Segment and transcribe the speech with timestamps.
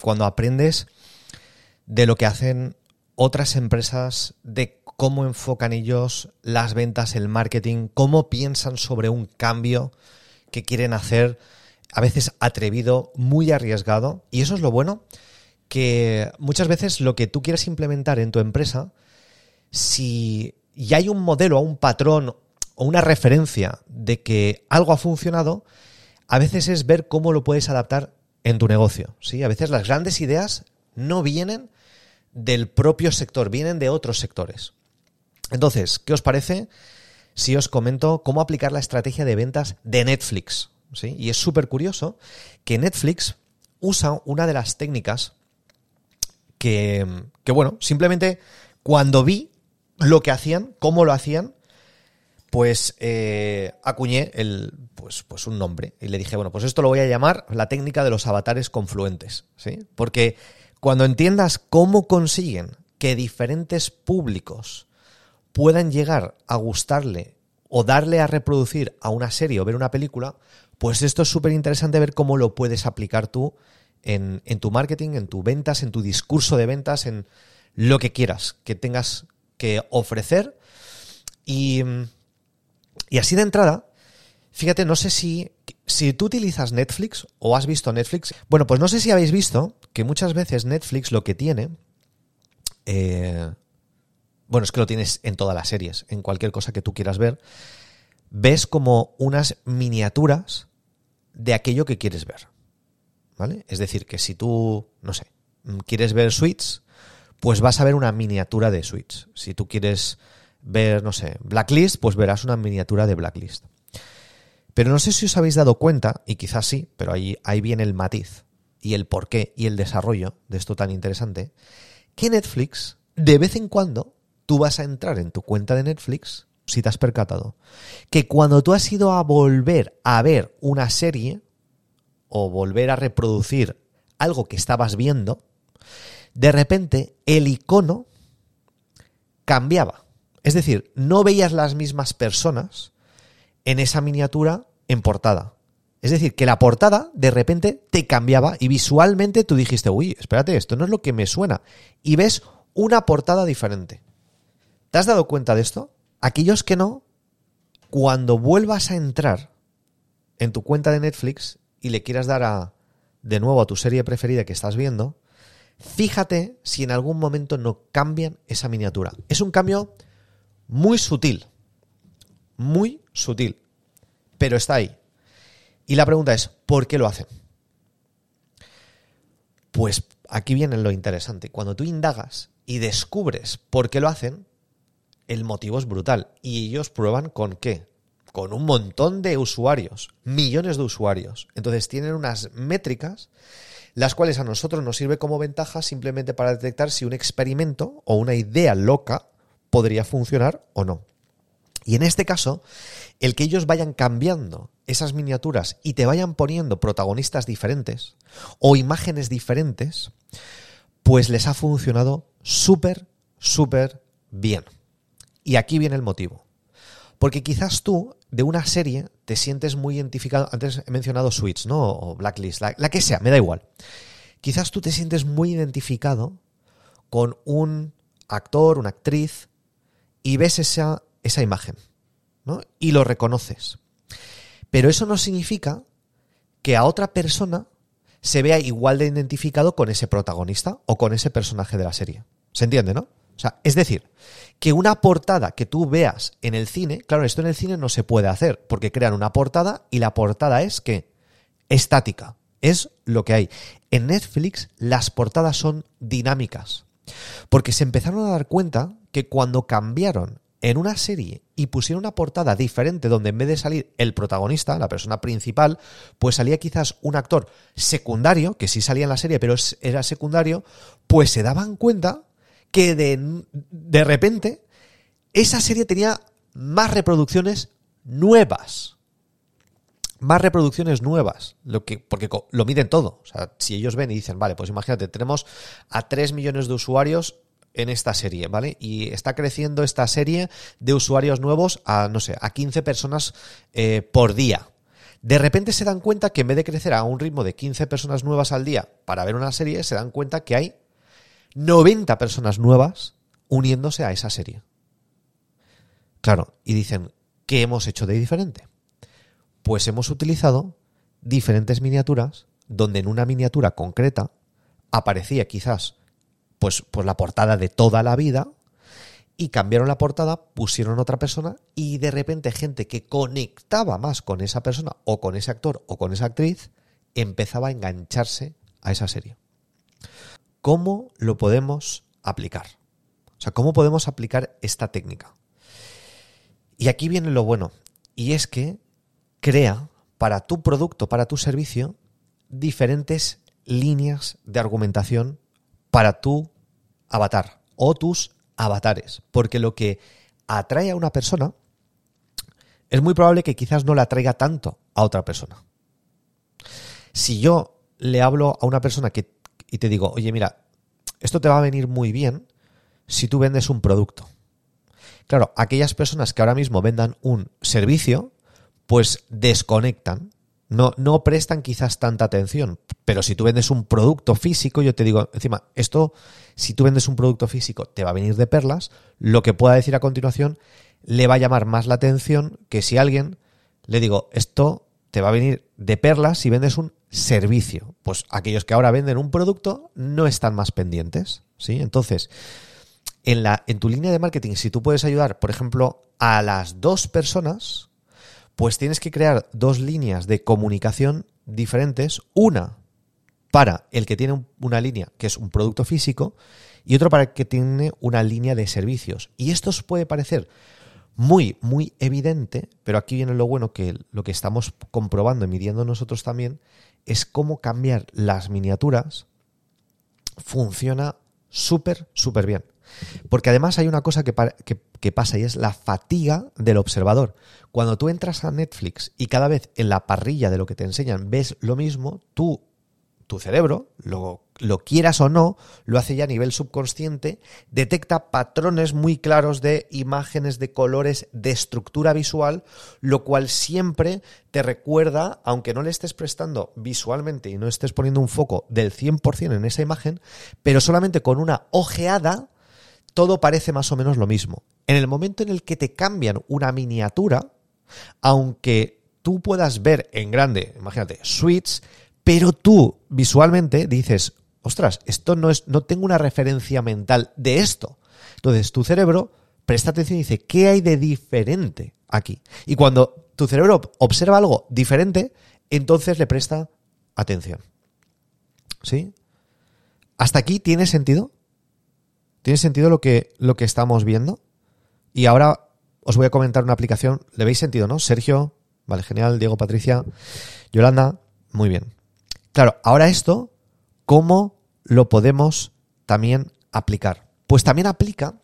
[0.00, 0.86] cuando aprendes
[1.86, 2.76] de lo que hacen
[3.14, 9.92] otras empresas, de cómo enfocan ellos las ventas, el marketing, cómo piensan sobre un cambio
[10.50, 11.38] que quieren hacer,
[11.92, 14.24] a veces atrevido, muy arriesgado.
[14.30, 15.04] Y eso es lo bueno,
[15.68, 18.92] que muchas veces lo que tú quieres implementar en tu empresa,
[19.70, 22.34] si ya hay un modelo, un patrón
[22.74, 25.64] o una referencia de que algo ha funcionado,
[26.28, 28.12] a veces es ver cómo lo puedes adaptar
[28.44, 29.16] en tu negocio.
[29.20, 29.42] ¿sí?
[29.42, 30.64] A veces las grandes ideas
[30.94, 31.70] no vienen
[32.32, 34.72] del propio sector, vienen de otros sectores.
[35.50, 36.68] Entonces, ¿qué os parece
[37.34, 40.70] si os comento cómo aplicar la estrategia de ventas de Netflix?
[40.92, 41.16] ¿sí?
[41.18, 42.18] Y es súper curioso
[42.64, 43.36] que Netflix
[43.80, 45.32] usa una de las técnicas
[46.58, 47.06] que,
[47.44, 48.40] que, bueno, simplemente
[48.82, 49.50] cuando vi
[49.98, 51.54] lo que hacían, cómo lo hacían,
[52.50, 56.88] pues eh, acuñé el, pues, pues un nombre y le dije, bueno, pues esto lo
[56.88, 59.80] voy a llamar la técnica de los avatares confluentes, ¿sí?
[59.94, 60.36] Porque
[60.80, 64.86] cuando entiendas cómo consiguen que diferentes públicos
[65.52, 67.36] puedan llegar a gustarle
[67.68, 70.36] o darle a reproducir a una serie o ver una película,
[70.78, 73.54] pues esto es súper interesante ver cómo lo puedes aplicar tú
[74.02, 77.26] en, en tu marketing, en tu ventas, en tu discurso de ventas, en
[77.74, 80.58] lo que quieras que tengas que ofrecer.
[81.44, 81.82] Y
[83.08, 83.86] y así de entrada,
[84.50, 85.52] fíjate, no sé si,
[85.86, 88.34] si tú utilizas Netflix o has visto Netflix.
[88.48, 91.70] Bueno, pues no sé si habéis visto que muchas veces Netflix lo que tiene...
[92.86, 93.50] Eh,
[94.48, 97.18] bueno, es que lo tienes en todas las series, en cualquier cosa que tú quieras
[97.18, 97.40] ver.
[98.30, 100.68] Ves como unas miniaturas
[101.34, 102.48] de aquello que quieres ver.
[103.36, 103.66] ¿Vale?
[103.68, 105.26] Es decir, que si tú, no sé,
[105.84, 106.82] quieres ver Suits,
[107.40, 109.28] pues vas a ver una miniatura de Suits.
[109.34, 110.18] Si tú quieres
[110.66, 113.64] ver, no sé, Blacklist, pues verás una miniatura de Blacklist.
[114.74, 117.82] Pero no sé si os habéis dado cuenta, y quizás sí, pero ahí, ahí viene
[117.82, 118.44] el matiz
[118.80, 121.52] y el porqué y el desarrollo de esto tan interesante,
[122.14, 124.14] que Netflix, de vez en cuando,
[124.44, 127.56] tú vas a entrar en tu cuenta de Netflix, si te has percatado,
[128.10, 131.40] que cuando tú has ido a volver a ver una serie
[132.28, 133.80] o volver a reproducir
[134.18, 135.42] algo que estabas viendo,
[136.34, 138.06] de repente el icono
[139.44, 140.05] cambiaba.
[140.46, 142.92] Es decir, no veías las mismas personas
[143.64, 145.54] en esa miniatura en portada.
[146.02, 150.56] Es decir, que la portada de repente te cambiaba y visualmente tú dijiste, uy, espérate,
[150.56, 151.62] esto no es lo que me suena.
[152.04, 154.04] Y ves una portada diferente.
[154.92, 155.90] ¿Te has dado cuenta de esto?
[156.20, 157.02] Aquellos que no,
[157.90, 159.50] cuando vuelvas a entrar
[160.38, 162.72] en tu cuenta de Netflix y le quieras dar a,
[163.22, 165.18] de nuevo a tu serie preferida que estás viendo,
[165.80, 169.10] fíjate si en algún momento no cambian esa miniatura.
[169.28, 169.96] Es un cambio
[170.68, 171.46] muy sutil.
[172.56, 173.60] Muy sutil.
[174.38, 174.96] Pero está ahí.
[175.86, 177.26] Y la pregunta es, ¿por qué lo hacen?
[179.70, 181.50] Pues aquí viene lo interesante.
[181.50, 184.46] Cuando tú indagas y descubres por qué lo hacen,
[185.28, 186.28] el motivo es brutal.
[186.42, 187.86] Y ellos prueban con qué?
[188.32, 191.48] Con un montón de usuarios, millones de usuarios.
[191.54, 193.30] Entonces tienen unas métricas,
[193.94, 198.16] las cuales a nosotros nos sirve como ventaja simplemente para detectar si un experimento o
[198.16, 199.28] una idea loca
[199.70, 201.02] podría funcionar o no.
[201.84, 202.62] Y en este caso,
[203.20, 208.16] el que ellos vayan cambiando esas miniaturas y te vayan poniendo protagonistas diferentes
[208.58, 210.10] o imágenes diferentes,
[211.04, 213.06] pues les ha funcionado súper,
[213.38, 214.64] súper bien.
[215.44, 216.44] Y aquí viene el motivo.
[217.20, 221.90] Porque quizás tú de una serie te sientes muy identificado, antes he mencionado Switch, ¿no?
[221.90, 223.62] O Blacklist, la, la que sea, me da igual.
[224.40, 226.36] Quizás tú te sientes muy identificado
[227.10, 227.94] con un
[228.28, 229.48] actor, una actriz
[230.26, 231.76] y ves esa, esa imagen,
[232.44, 232.60] ¿no?
[232.80, 233.78] Y lo reconoces.
[234.70, 235.84] Pero eso no significa
[236.62, 237.68] que a otra persona
[238.22, 242.24] se vea igual de identificado con ese protagonista o con ese personaje de la serie.
[242.50, 243.02] ¿Se entiende, no?
[243.02, 244.10] O sea, es decir,
[244.58, 247.88] que una portada que tú veas en el cine, claro, esto en el cine no
[247.88, 251.08] se puede hacer, porque crean una portada y la portada es que
[251.68, 253.50] estática, es lo que hay.
[253.92, 256.84] En Netflix las portadas son dinámicas,
[257.48, 262.14] porque se empezaron a dar cuenta que cuando cambiaron en una serie y pusieron una
[262.14, 265.78] portada diferente donde en vez de salir el protagonista, la persona principal,
[266.18, 270.64] pues salía quizás un actor secundario, que sí salía en la serie, pero era secundario,
[271.06, 272.24] pues se daban cuenta
[272.70, 274.66] que de, de repente
[275.32, 276.20] esa serie tenía
[276.52, 277.70] más reproducciones
[278.04, 278.98] nuevas.
[280.18, 283.20] Más reproducciones nuevas, lo que, porque lo miden todo.
[283.22, 285.46] O sea, si ellos ven y dicen, vale, pues imagínate, tenemos
[285.88, 287.40] a 3 millones de usuarios
[287.76, 288.76] en esta serie, ¿vale?
[288.80, 290.48] Y está creciendo esta serie
[290.80, 293.34] de usuarios nuevos a, no sé, a 15 personas
[293.72, 294.68] eh, por día.
[295.22, 297.86] de repente se dan cuenta que en vez de crecer a un ritmo de 15
[297.86, 300.74] personas nuevas al día para ver una serie, se dan cuenta que hay
[301.54, 303.14] 90 personas nuevas
[303.48, 304.62] uniéndose a esa serie.
[306.20, 307.12] Claro, y dicen,
[307.46, 308.68] ¿qué hemos hecho de diferente?
[309.62, 310.76] Pues hemos utilizado
[311.22, 314.30] diferentes miniaturas donde en una miniatura concreta
[314.90, 315.96] aparecía quizás
[316.58, 318.48] pues, pues la portada de toda la vida
[319.36, 324.40] y cambiaron la portada, pusieron otra persona y de repente gente que conectaba más con
[324.40, 326.70] esa persona o con ese actor o con esa actriz
[327.14, 329.36] empezaba a engancharse a esa serie.
[330.62, 332.66] ¿Cómo lo podemos aplicar?
[333.38, 335.36] O sea, ¿cómo podemos aplicar esta técnica?
[336.78, 337.72] Y aquí viene lo bueno,
[338.14, 338.78] y es que
[339.40, 339.88] crea
[340.18, 341.94] para tu producto, para tu servicio,
[342.48, 345.38] diferentes líneas de argumentación
[345.96, 346.50] para tu
[347.08, 349.22] avatar o tus avatares.
[349.30, 349.98] Porque lo que
[350.46, 351.54] atrae a una persona
[352.90, 355.64] es muy probable que quizás no le atraiga tanto a otra persona.
[357.14, 359.30] Si yo le hablo a una persona que,
[359.70, 360.66] y te digo, oye, mira,
[361.18, 362.46] esto te va a venir muy bien
[363.06, 364.28] si tú vendes un producto.
[365.26, 368.32] Claro, aquellas personas que ahora mismo vendan un servicio,
[368.84, 370.30] pues desconectan,
[370.68, 372.78] no, no prestan quizás tanta atención.
[373.04, 376.12] Pero si tú vendes un producto físico, yo te digo, encima, esto,
[376.54, 379.74] si tú vendes un producto físico, te va a venir de perlas, lo que pueda
[379.74, 380.58] decir a continuación
[381.02, 383.38] le va a llamar más la atención que si alguien
[383.86, 387.94] le digo, esto te va a venir de perlas si vendes un servicio.
[388.02, 391.80] Pues aquellos que ahora venden un producto no están más pendientes, ¿sí?
[391.80, 392.28] Entonces,
[393.22, 396.80] en, la, en tu línea de marketing, si tú puedes ayudar, por ejemplo, a las
[396.80, 397.85] dos personas,
[398.56, 402.78] pues tienes que crear dos líneas de comunicación diferentes, una
[403.52, 406.34] para el que tiene una línea que es un producto físico
[406.84, 409.30] y otro para el que tiene una línea de servicios.
[409.36, 410.48] Y esto os puede parecer
[411.16, 415.84] muy, muy evidente, pero aquí viene lo bueno que lo que estamos comprobando y midiendo
[415.84, 416.60] nosotros también
[417.06, 419.26] es cómo cambiar las miniaturas
[420.36, 421.16] funciona
[421.48, 422.64] súper, súper bien.
[423.28, 424.32] Porque además hay una cosa que,
[425.12, 427.34] pasa y es la fatiga del observador.
[427.72, 430.84] Cuando tú entras a Netflix y cada vez en la parrilla de lo que te
[430.84, 432.62] enseñan ves lo mismo, tú,
[433.26, 437.40] tu cerebro, lo, lo quieras o no, lo hace ya a nivel subconsciente,
[437.70, 442.64] detecta patrones muy claros de imágenes, de colores, de estructura visual,
[443.00, 448.20] lo cual siempre te recuerda, aunque no le estés prestando visualmente y no estés poniendo
[448.20, 450.20] un foco del 100% en esa imagen,
[450.62, 452.48] pero solamente con una ojeada,
[453.16, 454.62] todo parece más o menos lo mismo.
[454.86, 457.50] En el momento en el que te cambian una miniatura,
[458.20, 461.82] aunque tú puedas ver en grande, imagínate, suites,
[462.22, 467.98] pero tú visualmente dices, ostras, esto no es, no tengo una referencia mental de esto.
[468.34, 469.32] Entonces tu cerebro
[469.64, 472.42] presta atención y dice, ¿qué hay de diferente aquí?
[472.66, 475.32] Y cuando tu cerebro observa algo diferente,
[475.70, 476.68] entonces le presta
[477.14, 477.60] atención.
[478.82, 479.14] ¿Sí?
[480.18, 481.30] ¿Hasta aquí tiene sentido?
[482.46, 484.38] ¿Tiene sentido lo que, lo que estamos viendo?
[485.12, 485.68] Y ahora
[486.02, 487.22] os voy a comentar una aplicación.
[487.34, 487.98] ¿Le veis sentido, no?
[487.98, 488.54] Sergio,
[488.86, 489.40] vale, genial.
[489.40, 490.04] Diego, Patricia,
[490.70, 491.18] Yolanda,
[491.50, 491.92] muy bien.
[492.52, 493.50] Claro, ahora esto,
[494.04, 495.72] ¿cómo lo podemos
[496.04, 497.26] también aplicar?
[497.48, 498.36] Pues también aplica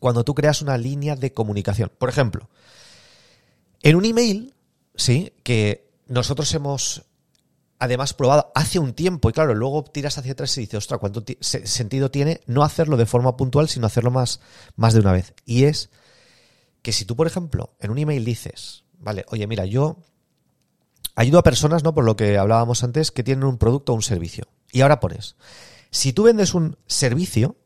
[0.00, 1.92] cuando tú creas una línea de comunicación.
[1.98, 2.48] Por ejemplo,
[3.82, 4.54] en un email,
[4.94, 7.04] sí, que nosotros hemos
[7.84, 11.24] además probado hace un tiempo y claro, luego tiras hacia atrás y dices, ostras, ¿cuánto
[11.40, 14.40] sentido tiene no hacerlo de forma puntual, sino hacerlo más,
[14.76, 15.34] más de una vez?
[15.44, 15.90] Y es
[16.82, 19.98] que si tú, por ejemplo, en un email dices, vale, oye, mira, yo
[21.14, 21.94] ayudo a personas, ¿no?
[21.94, 24.48] Por lo que hablábamos antes, que tienen un producto o un servicio.
[24.72, 25.36] Y ahora pones,
[25.90, 27.56] si tú vendes un servicio,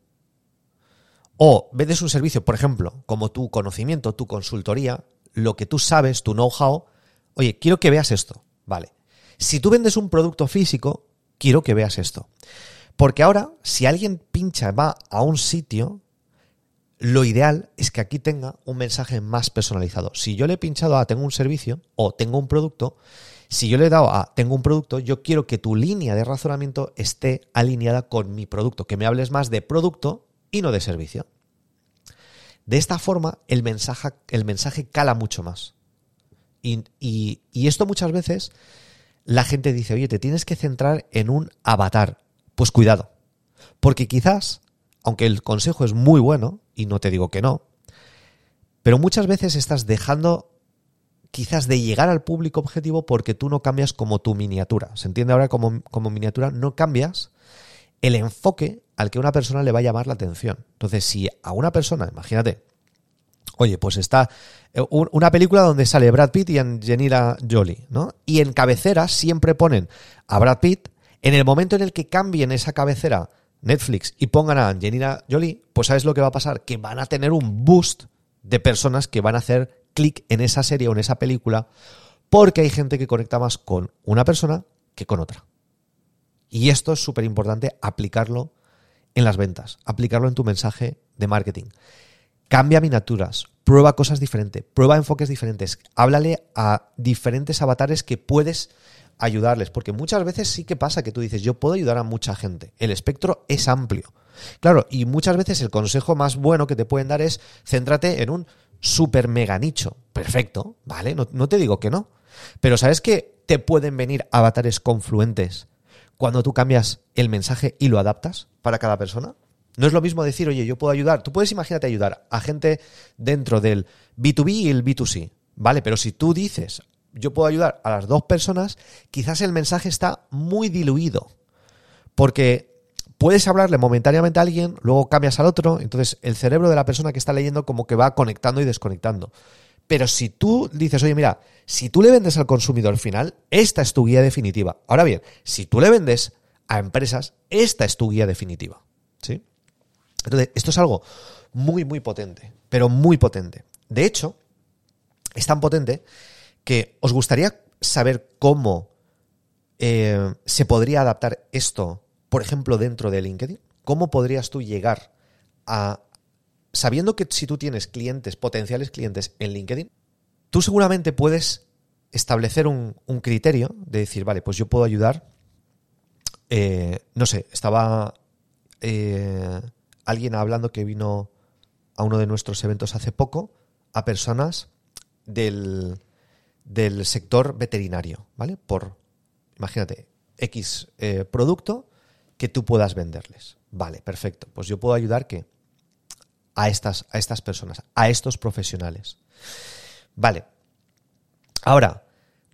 [1.37, 6.23] o vendes un servicio, por ejemplo, como tu conocimiento, tu consultoría, lo que tú sabes,
[6.23, 6.87] tu know-how,
[7.35, 8.92] oye, quiero que veas esto, vale.
[9.38, 11.07] Si tú vendes un producto físico,
[11.38, 12.28] quiero que veas esto.
[12.97, 16.00] Porque ahora, si alguien pincha, va a un sitio,
[16.99, 20.11] lo ideal es que aquí tenga un mensaje más personalizado.
[20.14, 22.97] Si yo le he pinchado a tengo un servicio o tengo un producto,
[23.49, 26.25] si yo le he dado a tengo un producto, yo quiero que tu línea de
[26.25, 30.80] razonamiento esté alineada con mi producto, que me hables más de producto y no de
[30.80, 31.26] servicio.
[32.66, 35.75] De esta forma, el mensaje, el mensaje cala mucho más.
[36.61, 36.83] Y,
[37.52, 38.50] y esto muchas veces
[39.28, 42.16] la gente dice, oye, te tienes que centrar en un avatar.
[42.54, 43.11] Pues cuidado,
[43.78, 44.62] porque quizás,
[45.04, 47.61] aunque el consejo es muy bueno, y no te digo que no,
[48.82, 50.50] pero muchas veces estás dejando
[51.30, 54.92] quizás de llegar al público objetivo porque tú no cambias como tu miniatura.
[54.94, 56.50] ¿Se entiende ahora como, como miniatura?
[56.50, 57.30] No cambias
[58.00, 60.64] el enfoque al que una persona le va a llamar la atención.
[60.73, 62.64] Entonces, si a una persona, imagínate,
[63.59, 64.31] Oye, pues está
[64.73, 68.15] eh, una película donde sale Brad Pitt y Angelina Jolie, ¿no?
[68.25, 69.88] Y en cabecera siempre ponen
[70.29, 70.88] a Brad Pitt.
[71.23, 75.61] En el momento en el que cambien esa cabecera Netflix y pongan a Angelina Jolie,
[75.73, 76.65] pues ¿sabes lo que va a pasar?
[76.65, 78.05] Que van a tener un boost
[78.45, 81.67] de personas que van a hacer clic en esa serie o en esa película
[82.31, 85.45] porque hay gente que conecta más con una persona que con otra.
[86.49, 88.53] Y esto es súper importante aplicarlo
[89.17, 91.65] en las ventas, aplicarlo en tu mensaje de marketing.
[92.49, 98.71] Cambia miniaturas, prueba cosas diferentes, prueba enfoques diferentes, háblale a diferentes avatares que puedes
[99.19, 102.35] ayudarles, porque muchas veces sí que pasa que tú dices, yo puedo ayudar a mucha
[102.35, 104.14] gente, el espectro es amplio.
[104.61, 108.31] Claro, y muchas veces el consejo más bueno que te pueden dar es céntrate en
[108.31, 108.47] un
[108.81, 109.99] super mega nicho.
[110.14, 111.14] Perfecto, ¿vale?
[111.14, 112.09] No, no te digo que no.
[112.61, 115.67] Pero ¿sabes que te pueden venir avatares confluentes
[116.17, 119.35] cuando tú cambias el mensaje y lo adaptas para cada persona?
[119.78, 121.23] No es lo mismo decir, oye, yo puedo ayudar.
[121.23, 122.80] Tú puedes, imagínate, ayudar a gente
[123.16, 125.82] dentro del B2B y el B2C, ¿vale?
[125.82, 126.82] Pero si tú dices,
[127.12, 128.76] yo puedo ayudar a las dos personas,
[129.12, 131.28] quizás el mensaje está muy diluido.
[132.16, 132.75] Porque
[133.18, 137.12] puedes hablarle momentáneamente a alguien, luego cambias al otro, entonces el cerebro de la persona
[137.12, 139.30] que está leyendo como que va conectando y desconectando.
[139.87, 143.92] Pero si tú dices, oye, mira, si tú le vendes al consumidor final, esta es
[143.92, 144.78] tu guía definitiva.
[144.88, 146.32] Ahora bien, si tú le vendes
[146.66, 148.82] a empresas, esta es tu guía definitiva.
[149.23, 149.44] ¿Sí?
[150.25, 151.02] Entonces, esto es algo
[151.52, 153.64] muy, muy potente, pero muy potente.
[153.88, 154.37] De hecho,
[155.34, 156.04] es tan potente
[156.64, 158.90] que os gustaría saber cómo
[159.78, 163.60] eh, se podría adaptar esto, por ejemplo, dentro de LinkedIn.
[163.84, 165.12] ¿Cómo podrías tú llegar
[165.66, 166.00] a,
[166.72, 169.90] sabiendo que si tú tienes clientes, potenciales clientes en LinkedIn,
[170.50, 171.66] tú seguramente puedes
[172.12, 175.30] establecer un, criterio de decir, vale, pues yo puedo ayudar,
[176.50, 178.14] eh, no sé, estaba...
[178.80, 179.60] Eh,
[180.09, 181.31] alguien hablando que vino
[181.95, 183.53] a uno de nuestros eventos hace poco
[183.93, 184.71] a personas
[185.27, 186.00] del,
[187.05, 188.57] sector veterinario, ¿vale?
[188.57, 188.97] Por,
[189.59, 191.91] imagínate, X eh, producto
[192.38, 193.59] que tú puedas venderles.
[193.71, 194.49] Vale, perfecto.
[194.55, 195.45] Pues yo puedo ayudar que
[196.55, 199.19] a estas, a estas personas, a estos profesionales.
[200.17, 200.45] Vale.
[201.65, 202.08] Ahora,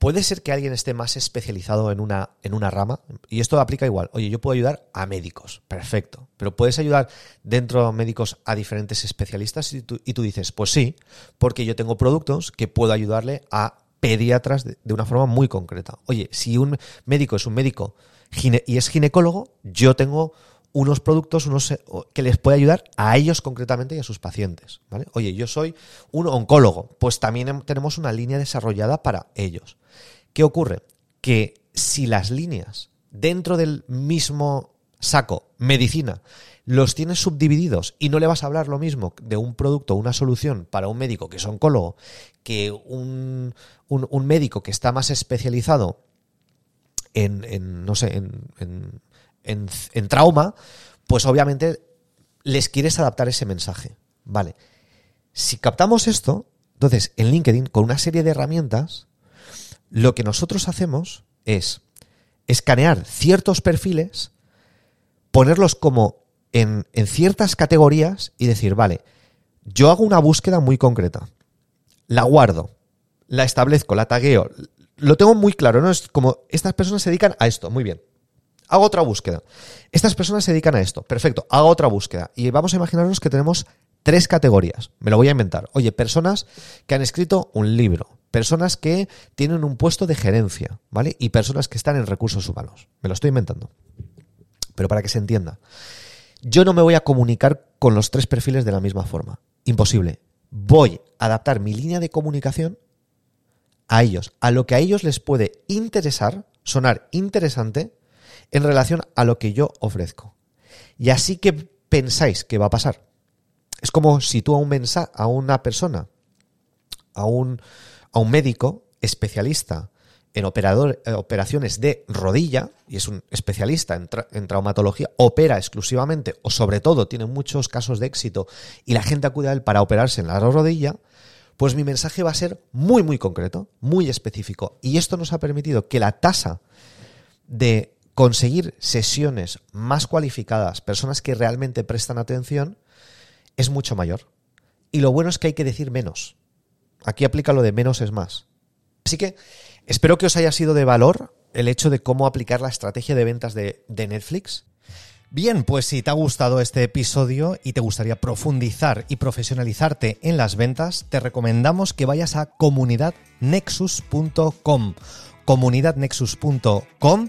[0.04, 3.86] Puede ser que alguien esté más especializado en una, en una rama, y esto aplica
[3.86, 4.10] igual.
[4.12, 6.28] Oye, yo puedo ayudar a médicos, perfecto.
[6.36, 7.08] Pero puedes ayudar
[7.42, 10.96] dentro de médicos a diferentes especialistas y tú, y tú dices, pues sí,
[11.38, 15.98] porque yo tengo productos que puedo ayudarle a pediatras de, una forma muy concreta.
[16.04, 17.96] Oye, si un médico es un médico
[18.42, 20.34] y es ginecólogo, yo tengo
[20.74, 21.80] unos productos unos, eh,
[22.12, 24.80] que les puede ayudar a ellos concretamente y a sus pacientes.
[24.90, 25.06] ¿vale?
[25.12, 25.74] Oye, yo soy
[26.10, 29.78] un oncólogo, pues también tenemos una línea desarrollada para ellos.
[30.32, 30.82] ¿Qué ocurre?
[31.20, 36.22] Que si las líneas dentro del mismo saco, medicina,
[36.64, 40.12] los tienes subdivididos y no le vas a hablar lo mismo de un producto, una
[40.12, 41.96] solución para un médico que es oncólogo,
[42.42, 43.54] que un,
[44.24, 46.00] médico que está más especializado
[47.12, 49.00] en, no sé, en, en,
[50.08, 50.54] trauma,
[51.06, 51.82] pues obviamente
[52.42, 53.96] les quieres adaptar ese mensaje.
[54.24, 54.54] Vale.
[55.32, 59.06] Si captamos esto, entonces en LinkedIn, con una serie de herramientas,
[59.90, 61.80] lo que nosotros hacemos es
[62.46, 64.32] escanear ciertos perfiles,
[65.30, 69.00] ponerlos como en, ciertas categorías y decir, vale,
[69.64, 71.28] yo hago una búsqueda muy concreta,
[72.06, 72.70] la guardo,
[73.26, 74.50] la establezco, la tagueo,
[74.96, 75.90] lo tengo muy claro, ¿no?
[75.90, 78.00] Es como, estas personas se dedican a esto, muy bien.
[78.74, 79.40] Hago otra búsqueda.
[79.92, 81.02] Estas personas se dedican a esto.
[81.02, 81.46] Perfecto.
[81.48, 82.32] Hago otra búsqueda.
[82.34, 83.66] Y vamos a imaginarnos que tenemos
[84.02, 84.90] tres categorías.
[84.98, 85.70] Me lo voy a inventar.
[85.74, 86.48] Oye, personas
[86.88, 91.14] que han escrito un libro, personas que tienen un puesto de gerencia, ¿vale?
[91.20, 92.88] Y personas que están en recursos humanos.
[93.00, 93.70] Me lo estoy inventando.
[94.74, 95.60] Pero para que se entienda.
[96.42, 99.38] Yo no me voy a comunicar con los tres perfiles de la misma forma.
[99.62, 100.18] Imposible.
[100.50, 102.76] Voy a adaptar mi línea de comunicación
[103.86, 107.92] a ellos, a lo que a ellos les puede interesar, sonar interesante
[108.50, 110.34] en relación a lo que yo ofrezco.
[110.98, 113.04] Y así que pensáis que va a pasar.
[113.80, 116.08] Es como si tú a un mensaje, a una persona,
[117.14, 117.60] a un
[118.14, 119.90] a un médico especialista
[120.32, 126.50] en operador, eh, operaciones de rodilla, y es un especialista en, traumatología, opera exclusivamente o
[126.50, 128.48] sobre todo tiene muchos casos de éxito
[128.84, 130.96] y la gente acude a él para operarse en la rodilla,
[131.56, 134.78] pues mi mensaje va a ser muy, muy concreto, muy específico.
[134.80, 136.60] Y esto nos ha permitido que la tasa
[137.46, 142.78] de conseguir sesiones más cualificadas, personas que realmente prestan atención,
[143.56, 144.28] es mucho mayor.
[144.92, 146.36] Y lo bueno es que hay que decir menos.
[147.04, 148.46] Aquí aplica lo de menos es más.
[149.04, 149.34] Así que
[149.86, 153.24] espero que os haya sido de valor el hecho de cómo aplicar la estrategia de
[153.24, 154.64] ventas de, Netflix.
[155.30, 160.36] Bien, pues si te ha gustado este episodio y te gustaría profundizar y profesionalizarte en
[160.36, 164.94] las ventas, te recomendamos que vayas a comunidadnexus.com
[165.44, 167.28] comunidadnexus.com